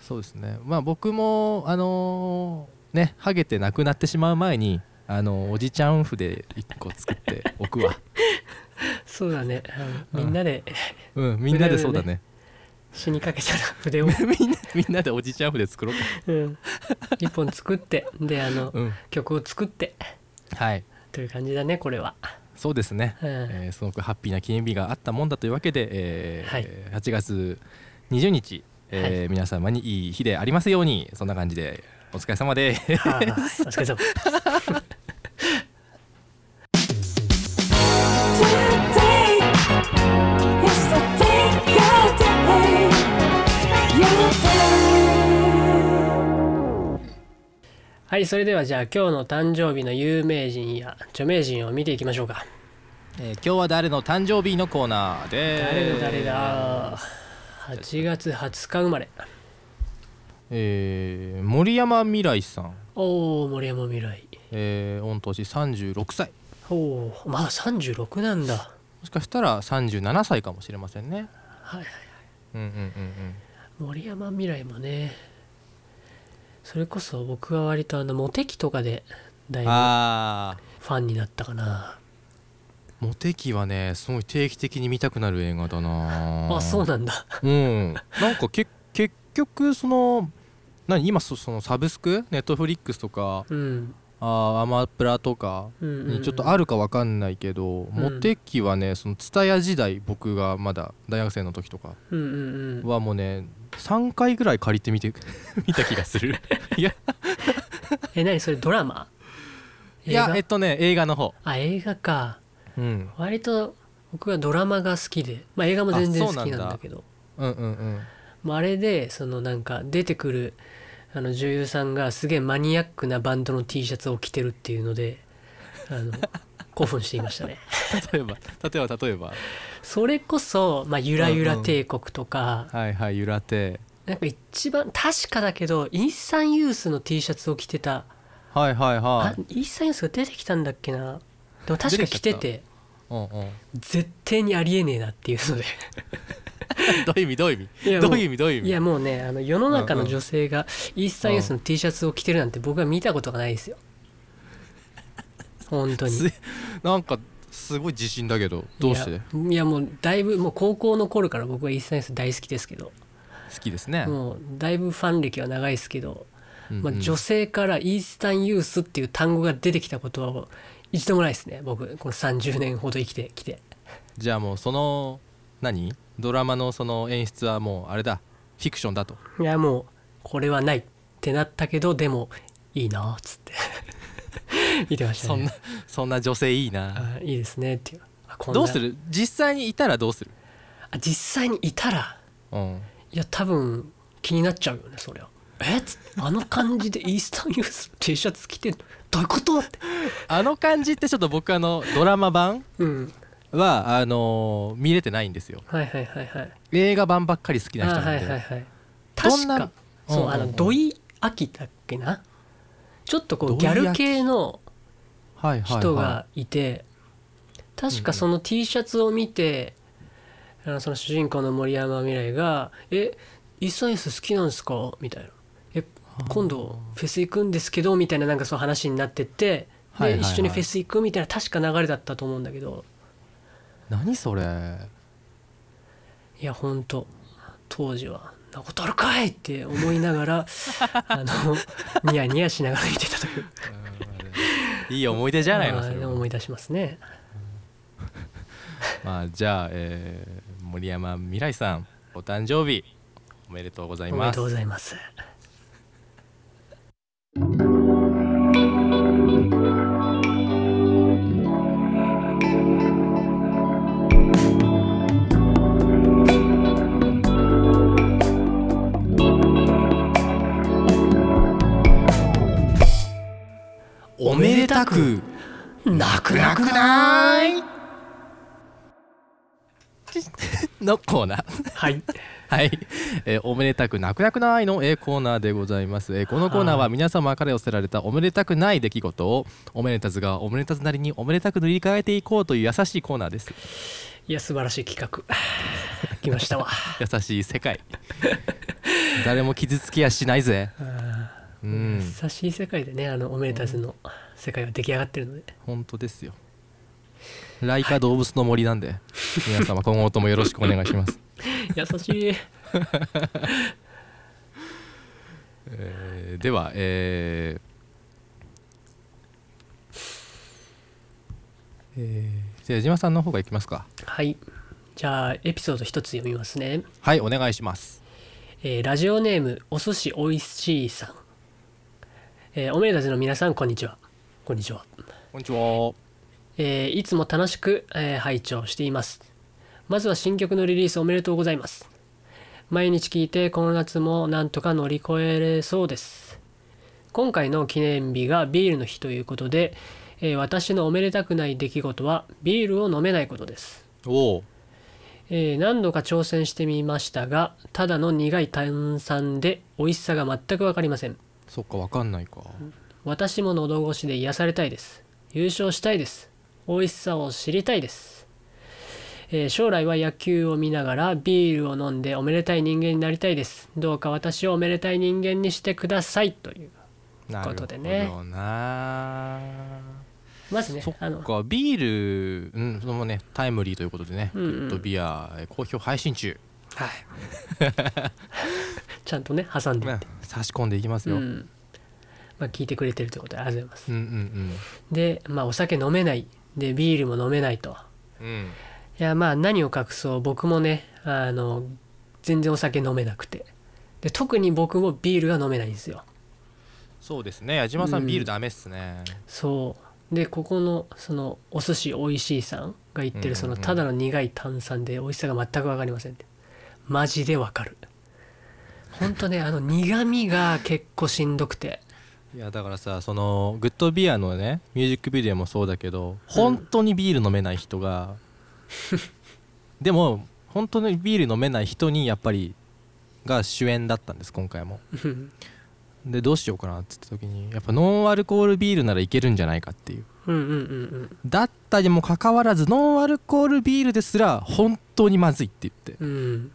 [0.00, 0.58] そうですね。
[0.64, 7.96] まあ僕もあのーねハゲて亡くなってしまう前にあのおじちゃん筆1個作っておくわ
[9.06, 9.62] そうだね。
[10.12, 10.24] うん。
[10.24, 10.62] みんなで
[11.14, 11.36] うん。
[11.38, 12.20] みんなで そうだね。
[12.92, 14.16] 死にかけたら 筆を、みん
[14.50, 16.00] なみんなでおじちゃん筆作ろうか。
[16.28, 16.58] うん、
[17.18, 18.92] 一本作ってであのうん。
[19.10, 19.94] 曲を作って。
[20.56, 20.84] はい。
[21.10, 22.14] という感じだねこれは、
[22.56, 23.28] そうですね、うん。
[23.28, 26.68] えーすごくハッピーな記念日があったもんだというわけで、えーはい。
[26.92, 27.58] 8月
[28.10, 31.10] 20日、えー皆様にいい日でありますように。
[31.14, 31.82] そんな感じで
[32.12, 33.98] お疲れ様ではあ、お疲れ様
[48.14, 52.46] はいそれではじゃあ今日の誕生日の有名人や著名人を見ていきましょうか。
[53.18, 56.96] えー今日は誰の誕生日のコーナーで誰だ誰だ。
[57.66, 59.08] 8月20日生まれ。
[60.52, 64.28] えー森山未来さん、おお森山未来。
[64.52, 66.30] えー御年36歳。
[66.70, 68.70] おおまだ36なんだ。
[69.00, 71.26] もしかしたら37歳かもしれませんね。
[71.64, 71.88] はいはい。
[72.54, 72.74] うんうんうん
[73.80, 73.88] うん。
[73.88, 75.33] 森山未来もね
[76.64, 79.04] それこそ僕は割とあのモテ期とかで
[79.50, 81.98] だいぶあファンになったかな。
[83.02, 86.48] ーモテ期はねすごい定期的に見たくなる映画だな。
[86.56, 87.26] あそうなんだ。
[87.42, 87.94] うん。
[88.20, 90.30] なんかけ結局その
[90.88, 92.24] 何今そそのサブスク？
[92.30, 93.94] ネットフリックスとかうん。
[94.20, 96.08] あーアマプラとかうんうんうん。
[96.12, 102.88] にちょっとあるかわかんないけど、モテ期はねその蔦屋時代僕がまだ大学生の時とかうんうんうん。
[102.88, 103.46] はもうね
[103.78, 105.12] 3回ぐらい借りてみて
[105.66, 106.36] 見た気がする。
[106.76, 106.94] いや。
[108.14, 109.06] え何それドラマ？
[110.06, 111.34] いやえっとね映画の方。
[111.44, 112.38] あ映画か。
[112.76, 113.10] うん。
[113.16, 113.74] 割と
[114.12, 115.44] 僕はドラマが好きで。
[115.56, 116.78] まあ映画も全然好きなんだなんだ。
[116.78, 117.04] けど
[117.38, 118.00] うんうんうん。
[118.42, 120.54] まああれでそのなんか出てくる
[121.14, 125.18] あの女優さんがすげえマニアックなバンドの T シャツを着てるっていうので
[125.88, 126.12] あの
[126.74, 127.58] 興奮していましたね。
[128.12, 129.32] 例えば例えば例えば
[129.84, 133.80] それこそ、まあ、ゆらゆら帝国とか、はいはい揺らて。
[134.06, 138.04] なんか一番確かだけどイーサンユースの T シャツを着てた、
[138.52, 141.20] はいはいはあイーサンユースが出てきたんだっけな。
[141.66, 142.62] でも確か着て出てて
[143.10, 143.28] うんうん。
[143.74, 145.64] 絶対にありえねえなっていうので。
[147.06, 147.36] どういう意味？
[147.36, 148.00] どういう意味？
[148.00, 148.36] どういう意味？
[148.36, 148.68] どういう意味？
[148.68, 150.66] いやもうねあの世の中の女性が
[150.96, 153.76] イースタンユースの T シャツを着てるなんて僕は見たことがないですよ。
[155.68, 156.12] 本当に。
[156.12, 156.32] す
[156.82, 157.18] なんか
[157.54, 159.20] すごい自信だけどどうして？
[159.50, 162.92] いやもうだいぶもう高校の頃から僕はイースタンユース大好きですけど。
[163.52, 166.26] 好きですね、もうだいぶファン歴は長いですけど、
[166.70, 166.82] うんうん。
[166.82, 170.48] まあ、女性からイースタンユースっていう単語が出てきたことは
[170.90, 171.60] 一度もないですね。
[171.62, 173.60] 僕この30年ほど生きてきて。
[174.18, 175.20] じゃあもうその
[175.60, 175.92] 何？
[176.18, 178.20] ドラマのその演出はもうあれだ。
[178.58, 179.16] フィクションだと。
[179.38, 179.84] いやもう
[180.24, 180.84] これはないっ
[181.20, 182.30] てなったけどでも
[182.74, 183.52] いいなっつって
[184.90, 185.28] 見てましたね。
[185.28, 185.52] そんな
[185.86, 187.16] そんな女性いいな。
[187.16, 188.02] あいいですねっていう。
[188.52, 188.96] どうする？
[189.08, 190.30] 実際にいたらどうする？
[190.90, 192.18] あ実際にいたら？
[192.52, 192.80] うん。
[193.12, 195.28] いや多分気になっちゃうよねそりゃ。
[195.60, 195.80] え？
[196.20, 198.78] あの感じでイースタンユースの T シャツ着てんの？
[199.10, 199.58] どういうこと？
[199.60, 199.78] って。
[200.28, 203.12] あの感じってちょっと僕あのドラマ版うん。
[203.52, 205.62] はあのー見れてないんですよ。
[205.66, 206.52] はいはいはいはい。
[206.72, 208.66] 映画版ばっかり好きな人あなんで、はいはいはい
[209.14, 209.70] 確か。
[210.08, 210.32] そううんうんうん。
[210.32, 212.20] あの土井秋だっけな？
[213.04, 214.58] ちょっとこうギャル系の
[215.62, 216.84] 人がいて
[217.76, 219.74] 確かその T シャツを見て
[220.64, 223.16] あのその主人公の森山未来が「え
[223.60, 225.30] イースタンユース好きなんですか?」みたいな
[225.74, 225.84] 「え
[226.28, 229.68] 今度フェス行くんですけど」みたいななんかそう話になってって
[230.00, 232.84] で一緒にフェス行くみたいな確か流れだったと思うんだけど。
[233.90, 234.42] 何それ？
[236.40, 237.06] いやほんと。
[237.68, 240.46] 当時は「なことあるかい!」って思いながら
[241.08, 241.56] あの
[242.12, 243.44] ニヤニヤしながら見てたという
[244.90, 246.10] いい思い出じゃないのそれは。
[246.10, 246.98] 思い出しますね。
[249.04, 250.44] まあじゃあ、えー
[250.74, 252.82] 森山未来さんお誕生日
[253.48, 254.96] おめでとうございおめでとうますございます
[274.18, 275.20] おめでたく
[275.84, 277.62] なくなくない。
[280.80, 281.44] のコーナー。
[281.74, 282.02] はい。
[282.48, 282.70] はい、
[283.24, 293.52] えーおめでたくなくなくないの、えーコーナーでございます、えーこのコーナーは皆様から寄せられたおめでたくない出来事をおめでたずがおめでたずなりにおめでたく塗り替えていこうという優しいコーナーです。
[294.28, 295.24] いや素晴らしい企画。
[296.22, 296.68] 来ましたわ。
[297.00, 297.80] 優しい世界。
[299.24, 300.70] 誰も傷つきやしないぜ
[301.64, 302.00] うん。
[302.22, 303.94] 優しい世界でねあのおめでたずの
[304.36, 305.42] 世界は出来上がってるので。
[305.66, 306.34] 本当ですよ。
[307.62, 308.96] ライカ動物の森なんで
[309.48, 311.18] 皆様今後ともよろしくお願いします、
[311.74, 312.34] 優しい。
[315.70, 317.60] えーではえー
[321.96, 323.86] えーじゃあ江島さんの方がいきますか。
[324.04, 324.36] はい。
[324.96, 326.82] じゃあエピソード一つ読みますね。
[327.00, 328.02] はいお願いします。
[328.62, 331.14] えーラジオネームお寿司おいしいさん、
[332.54, 333.96] えーおめでたずの皆さんこんにちは。
[334.44, 334.84] こんにちは、
[335.32, 335.92] こんにちは。
[336.56, 339.20] えーいつも楽しく、えー拝聴しています。
[339.88, 341.90] まずは新曲のリリースおめでとうございます。
[342.70, 346.38] 毎日聴いてこの夏もなんとか乗り越えれそうです。
[347.12, 349.74] 今回の記念日がビールの日ということで、
[350.20, 353.84] えー私のおめでたくない出来事はビールを飲めないことです。
[354.06, 354.44] おお。
[355.30, 361.16] えー何度か挑戦してみましたがただの苦い炭酸で美味しさが全く分かりません
[361.48, 362.42] そっかわかんないか。
[363.04, 365.02] 私も喉越しで癒されたいです。
[365.32, 366.30] 優勝したいです。
[366.66, 368.26] 美味しさを知りたいです、
[369.30, 373.68] えー将来は野球を見ながらビールを飲んでおめでたい人間になりたいです。
[373.76, 376.32] どうか私をおめでたい人間にしてください。
[376.32, 376.70] という
[377.28, 378.06] なるほことでね。
[378.10, 379.40] どな。
[380.50, 384.52] まずねそっあのかビールうんそのもねタイムリーということでね、うんうん。
[384.52, 386.38] グッドビアえー好評配信中、
[386.74, 386.90] はい。
[389.04, 391.48] ちゃんとね挟んでいねって、差し込んでいきますよ、うん、うん
[392.38, 393.92] まあ、聞いてくれてるということでありがとうございます。
[393.92, 394.52] うんうん
[394.90, 396.26] でまあお酒飲めない。
[396.56, 397.76] でビールも飲めないと。
[398.20, 398.50] うん。
[398.98, 400.20] いやまあ何を隠そう。
[400.20, 401.64] 僕もねあの
[402.22, 403.44] 全然お酒飲めなくて。
[404.00, 406.02] で特に僕もビールが飲めないんですよ。
[407.00, 407.56] そうですね。
[407.56, 408.02] 矢島さうん。
[408.04, 409.76] んビールダメっすね、そ
[410.10, 410.14] う。
[410.14, 413.60] でここのそのお寿司おいしいさんが言ってるそのうんうん。
[413.60, 416.26] うんただの苦い炭酸で美味しさが全く分かりませんって
[416.86, 417.76] マジで分かる。
[419.00, 421.80] ほんとねあの苦味が結構しんどくて。
[422.34, 428.16] いやだからさそのグッドビアのねミュージックビデオもそうだけど本当にビール飲めない人が、
[429.80, 432.54] でも本当にビール飲めない人にやっぱり
[433.24, 434.80] が主演だったんです今回も。
[435.04, 435.30] うん。
[436.06, 440.04] でどうしようかなって言った時にやっぱノンアルコールビールならいけるんじゃないかっていう。
[441.24, 445.92] だったにもかかわらずノンアルコールビールですら本当にまずいって言って。
[445.92, 446.52] っうん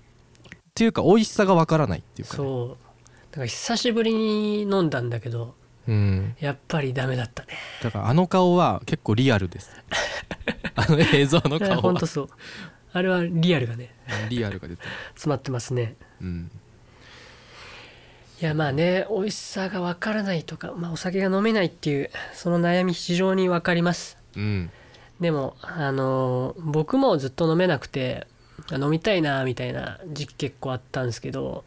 [0.79, 2.69] うんていうか美味しさがわからないっていうか、ね、そう。
[3.31, 5.53] だから久しぶりに飲んだんだけど
[5.87, 6.35] うん。
[6.39, 7.49] やっぱりダメだったね。
[7.83, 9.71] だからあの顔は結構リアルです。
[10.75, 11.77] あの映像の顔は。
[11.81, 12.29] ほんとそう。
[12.93, 13.93] あれはリアルがね。
[14.29, 14.89] リアルが出てる。
[15.15, 15.95] 詰まってますね。
[16.21, 16.51] うん。
[18.41, 24.17] いやまあね美味しさがわからないとか、まあ、お酒が飲めないっていうその悩み非常にわかります。
[24.37, 24.71] うん。
[25.19, 28.27] でもあのー僕もずっと飲めなくて
[28.71, 31.63] 飲みたいなみたいな時期結構あったんですけど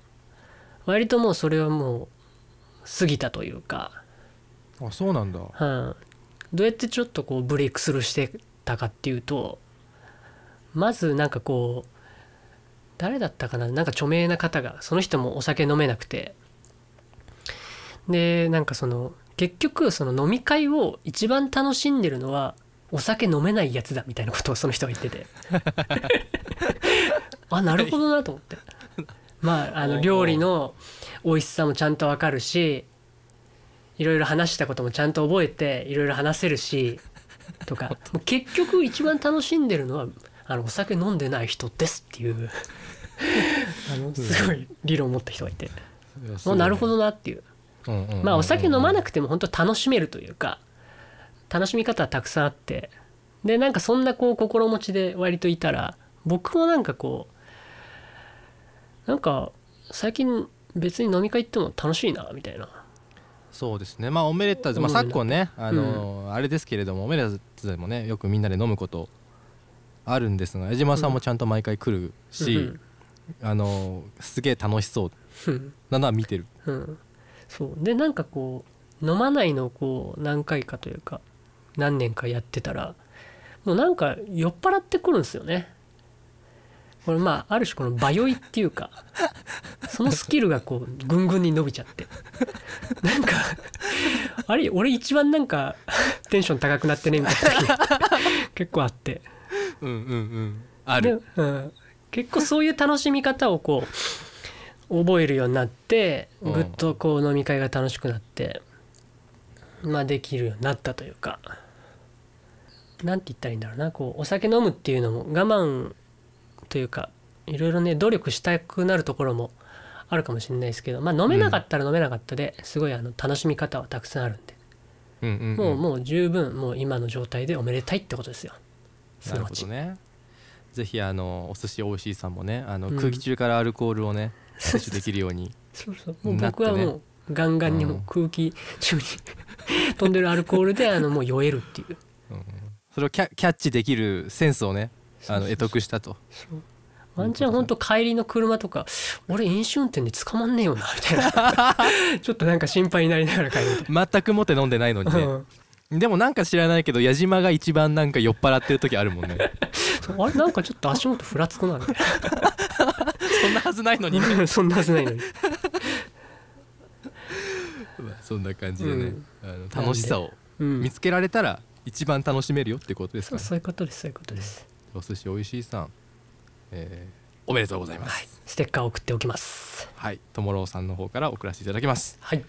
[0.86, 2.08] 割ともうそれはもう
[2.98, 3.92] 過ぎたというか、
[4.80, 5.38] あそうなんだ。
[5.38, 5.96] うん、
[6.52, 8.32] どうやってちょっとこうブレイクスルーして
[8.64, 9.58] たかっていうと
[10.74, 11.88] まずなんかこう
[12.98, 13.68] 誰だったかな？
[13.68, 16.34] なんか著名な方がその人もお酒飲めなくて。
[18.08, 22.56] でなんかその結局その飲み会を一番楽しんでるのは
[22.90, 25.26] お酒飲めないやつだみたいなことをその人が言ってて
[27.50, 28.56] あなるほどなと思って。
[29.40, 30.74] まああの料理の
[31.24, 32.84] 美味しさもちゃんとわかるし
[33.98, 37.00] いろいろ話したこともちゃんと覚えていろいろ話せるし
[37.66, 37.96] とか。
[38.24, 40.06] 結局一番楽しんでるのは
[40.46, 42.50] あのお酒飲んでない人ですっていう。
[43.94, 45.70] あのすごい理論を持った人がいて。
[46.44, 47.42] もうなるほど、どなっていう。
[48.22, 50.60] まあお酒飲まなくても本当楽しめるというか
[51.50, 52.90] 楽しみ方はたくさんあって。
[53.44, 57.28] でなんかそんなこう心持ちで割といたら僕もなんかこ
[59.06, 59.52] うなんか
[59.90, 62.68] 最近別に飲み会行っても楽しいなみたいな。
[63.50, 64.08] そうですね。
[64.08, 69.08] まあオメレッタズ、まあ、昨今ねあのーあれですけれどもオメレッタズでもねよくみんなで飲むこと
[70.04, 72.80] あるんですが江島さんもちゃんと毎回来るし、うん。
[73.42, 75.10] あのすげえ楽しそう。
[75.50, 76.46] うんなのは見てる。
[76.66, 76.98] うん、
[77.48, 77.84] そう。
[77.84, 78.64] でなんかこ
[79.02, 81.20] う飲まないのをこう何回かというか
[81.76, 82.94] 何年かやってたら
[83.64, 85.68] もうなんか酔っ払ってくるんですよね
[87.04, 88.90] これまあある種このバ酔いっていうか
[89.88, 92.06] そのスキルがこうぐんぐんに伸びちゃって。
[93.02, 93.36] なんか
[94.46, 95.74] あれ俺一番なんか
[96.30, 97.90] テンション高くなってねみたいな時
[98.54, 99.20] 結構あって。
[99.80, 100.64] うんうんうん。
[100.84, 101.72] あでる、うん、
[102.10, 103.84] 結構そういう楽しみ方をこ
[104.90, 106.52] う覚えるようになってうん。
[106.52, 108.62] ぐっとこう飲み会が楽しくなって
[109.82, 111.40] まあできるようになったというか。
[113.02, 113.90] なんて言ったらいいんだろうな。
[113.90, 115.92] こうお酒飲むっていうのも我慢
[116.72, 117.10] というか
[117.46, 119.50] いろいろね努力したくなるところも
[120.08, 124.54] あるかもしれないですけどまあ飲めなかったら飲めなかったですごいあの楽しみ方はたくさんあるんで、
[125.20, 128.54] うんうんうん、もうもう十分もう今の状態でおめでたいってことですよ。
[129.20, 129.98] すなるほどね。
[130.72, 132.96] ぜひあのお寿司おいしいさんもねあの、うん。
[132.96, 135.52] 空気中からアルコールをね摂取できるように。
[135.74, 136.16] そうそう。
[136.22, 139.02] もう僕はもうガンガンにもう空気中に
[139.98, 141.96] 飛んでるアルコールであのもう酔えるっていう。
[142.94, 144.90] それをキャキャッチできるセンスをね
[145.28, 146.16] あの得得したと。
[146.30, 146.62] そう。
[147.14, 148.86] ワンチャンほんと帰りの車とか
[149.28, 151.76] 俺飲酒運転で捕まんねえよなみたいな。
[152.22, 155.20] ちょっとなんか心配になりながら帰るみ全くもって飲んでないのにね。
[155.90, 155.98] うん。
[155.98, 159.36] でもなんか知らないけど矢島が一番なんか酔っ払ってる時あるもんね。
[160.18, 161.96] あれなんかちょっと足元ふらつくなみたい
[163.42, 164.34] そんなはずないのにね。
[164.34, 165.20] なそんなはずないのに。
[167.98, 169.26] まあそんな感じでね、うん。
[169.42, 169.46] あ
[169.78, 170.80] の楽しさをうん。
[170.80, 175.88] 見つけられたら一番楽しめるよってことですから、そうそういうことですそういうことですお寿司おいしいさん、
[176.72, 178.24] えーおめでとうございまはい。
[178.24, 179.90] すステッカー送っておきます。
[179.96, 180.20] はい。
[180.32, 182.16] ともろうさんの方から送らせていただきます。
[182.20, 182.44] はい。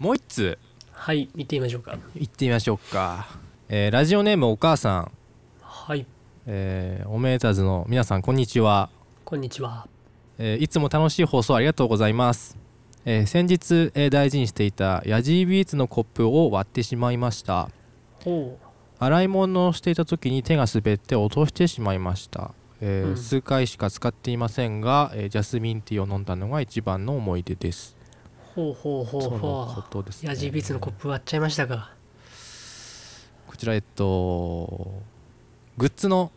[0.00, 0.58] もう一通
[0.92, 1.28] はい。
[1.36, 1.96] 見てみましょうか。
[2.16, 3.28] 行ってみましょうか、
[3.68, 5.12] えーラジオネームお母さん、
[5.62, 6.04] はい。
[6.46, 8.90] えーおめでたずの皆さんこんにちは、
[9.24, 9.86] こんにちは。
[10.38, 12.56] えーいつも楽しい放送ありがとうございます、
[13.04, 17.68] えー先日、えー大事にしていたヤジービーツのコップを割ってしまいました。
[18.24, 18.58] ほ
[19.02, 23.16] 洗い物をしていた時に手が滑って落としてしまいました、えーうん。
[23.16, 27.96] 数回しか使っていませんが、えージャスミンティーを飲んだのが一番の思い出です。
[28.56, 29.20] うほうほうほう。
[29.22, 31.92] ほうヤジービーツのコップ割っちゃいましたか？
[33.46, 35.00] こちらえっと
[35.78, 36.30] グッズの、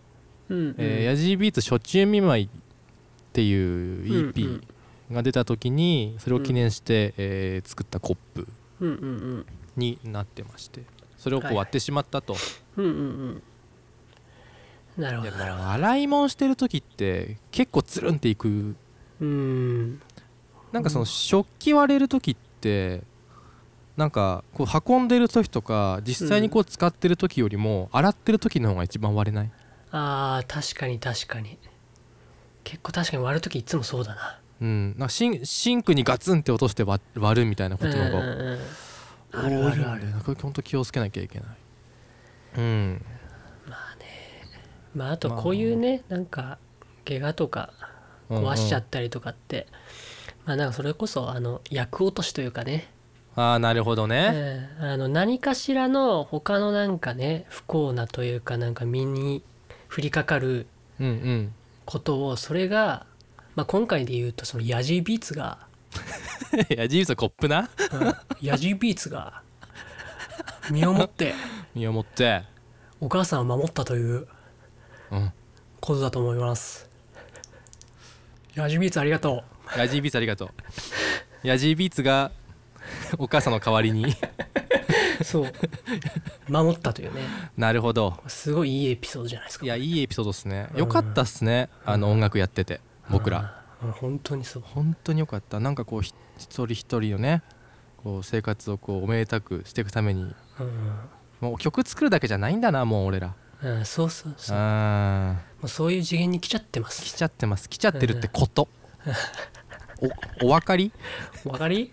[0.47, 0.75] うん、うん。
[0.77, 2.49] えーヤジービーツ初中見舞いっ
[3.33, 4.63] ていううんう EP ん。
[5.13, 8.47] が出た時にそれを記念して、えー作ったコップ
[8.79, 9.05] うんうんう
[9.39, 9.45] ん。
[9.75, 10.81] になってまして
[11.23, 11.55] それをこはいはい。
[11.55, 12.35] う割ってしまったと、
[12.75, 12.91] うんうん
[14.97, 15.01] うん。
[15.01, 15.31] なるほど。
[15.71, 18.49] 洗い物してる時って結構つるんっていく。
[18.49, 20.01] うーん。
[20.73, 23.03] なんかその食器割れる時って
[23.95, 29.51] なんかこう運んでる時とか実際にこう使ってる時よりも洗ってる時の方が一番割れない？
[29.91, 31.57] あー確かに確かに。
[32.65, 34.39] 結構確かに割るときいつもそうだな。
[34.61, 34.89] うん。
[34.97, 38.59] なんかシンシンクにガツンって落として割割るみたいなことの方がうんうんうん。
[38.59, 38.82] 多
[39.33, 39.89] あるある。
[39.89, 40.09] ある。
[40.09, 41.47] なんか本当気をつけなきゃいけない。
[42.57, 43.05] うん。
[44.95, 46.59] まああとこういうねなんか
[47.05, 47.73] 怪我とか
[48.29, 49.67] 壊しちゃったりとかって、
[50.45, 52.87] まあなんかそれこそあの役落としというかね、
[53.35, 54.85] ああなるほどね、うん。
[54.85, 59.41] あの何かしらの他のなんかね不幸なというかなんか身に
[59.89, 60.67] 降りかかる
[60.99, 61.53] うん、うん。
[61.85, 63.05] ことをそれが、
[63.55, 65.57] まあ、今回で言うとそのヤジービーツが、
[66.69, 67.69] いや事実はコップな？
[67.91, 68.13] うん。
[68.41, 69.41] ヤジービーツが
[70.69, 71.33] 身をもって
[71.73, 72.43] 身をもって。
[73.01, 74.27] お母さんを守ったという
[75.11, 75.31] うん。
[75.79, 76.89] ことだと思います。
[78.55, 79.43] ヤジービーツありがと
[79.75, 80.49] ヤジービーツありがとう。
[81.43, 82.31] ヤジービーツが
[83.17, 84.05] お母さんの代わりに。
[85.19, 85.51] うそう。
[86.47, 87.21] 守ったというね。
[87.57, 88.21] なるほど。
[88.27, 89.65] すごいいいエピソードじゃないですか。
[89.65, 90.69] いやいいエピソードですね。
[90.73, 90.79] うん。
[90.79, 91.69] よかったっすね。
[91.83, 92.79] あの音楽やってて
[93.09, 93.39] 僕ら。
[93.39, 94.63] うん本当にそう。
[94.65, 95.59] 本当によかった。
[95.59, 97.41] なんかこうひ一人一人のね
[97.97, 100.21] こう生活をこうおめでたくしていくために。
[100.59, 100.99] うん
[101.41, 103.33] もう曲作るだけじゃないんだなもう俺ら。
[103.61, 104.57] うん、そうそうそう。
[104.57, 105.35] もあ。
[105.61, 107.67] うそういう次元に来ちゃってまー来すちゃってます。
[107.69, 108.69] 来ちゃってるってこと。
[110.41, 110.91] おお分かり？
[111.43, 111.91] わかり？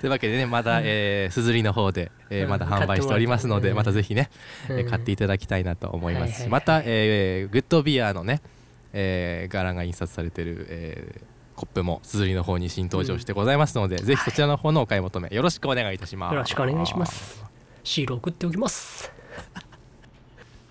[0.00, 2.50] というわけでねまだえーすずりの方でえーうん。
[2.50, 4.30] まだ販売しておりますのでまたぜひね
[4.68, 6.42] え買っていただきたいなと思います。
[6.42, 8.42] しまたえーグッドビアのね
[8.98, 16.34] えー柄が印刷されてるえーコップもすずりの方に新登場してございますのでぜひそちらの方のお買い求めよろしくお願いいたします。
[16.34, 17.42] よろしくお願いします。
[17.84, 19.10] シール送っておきます。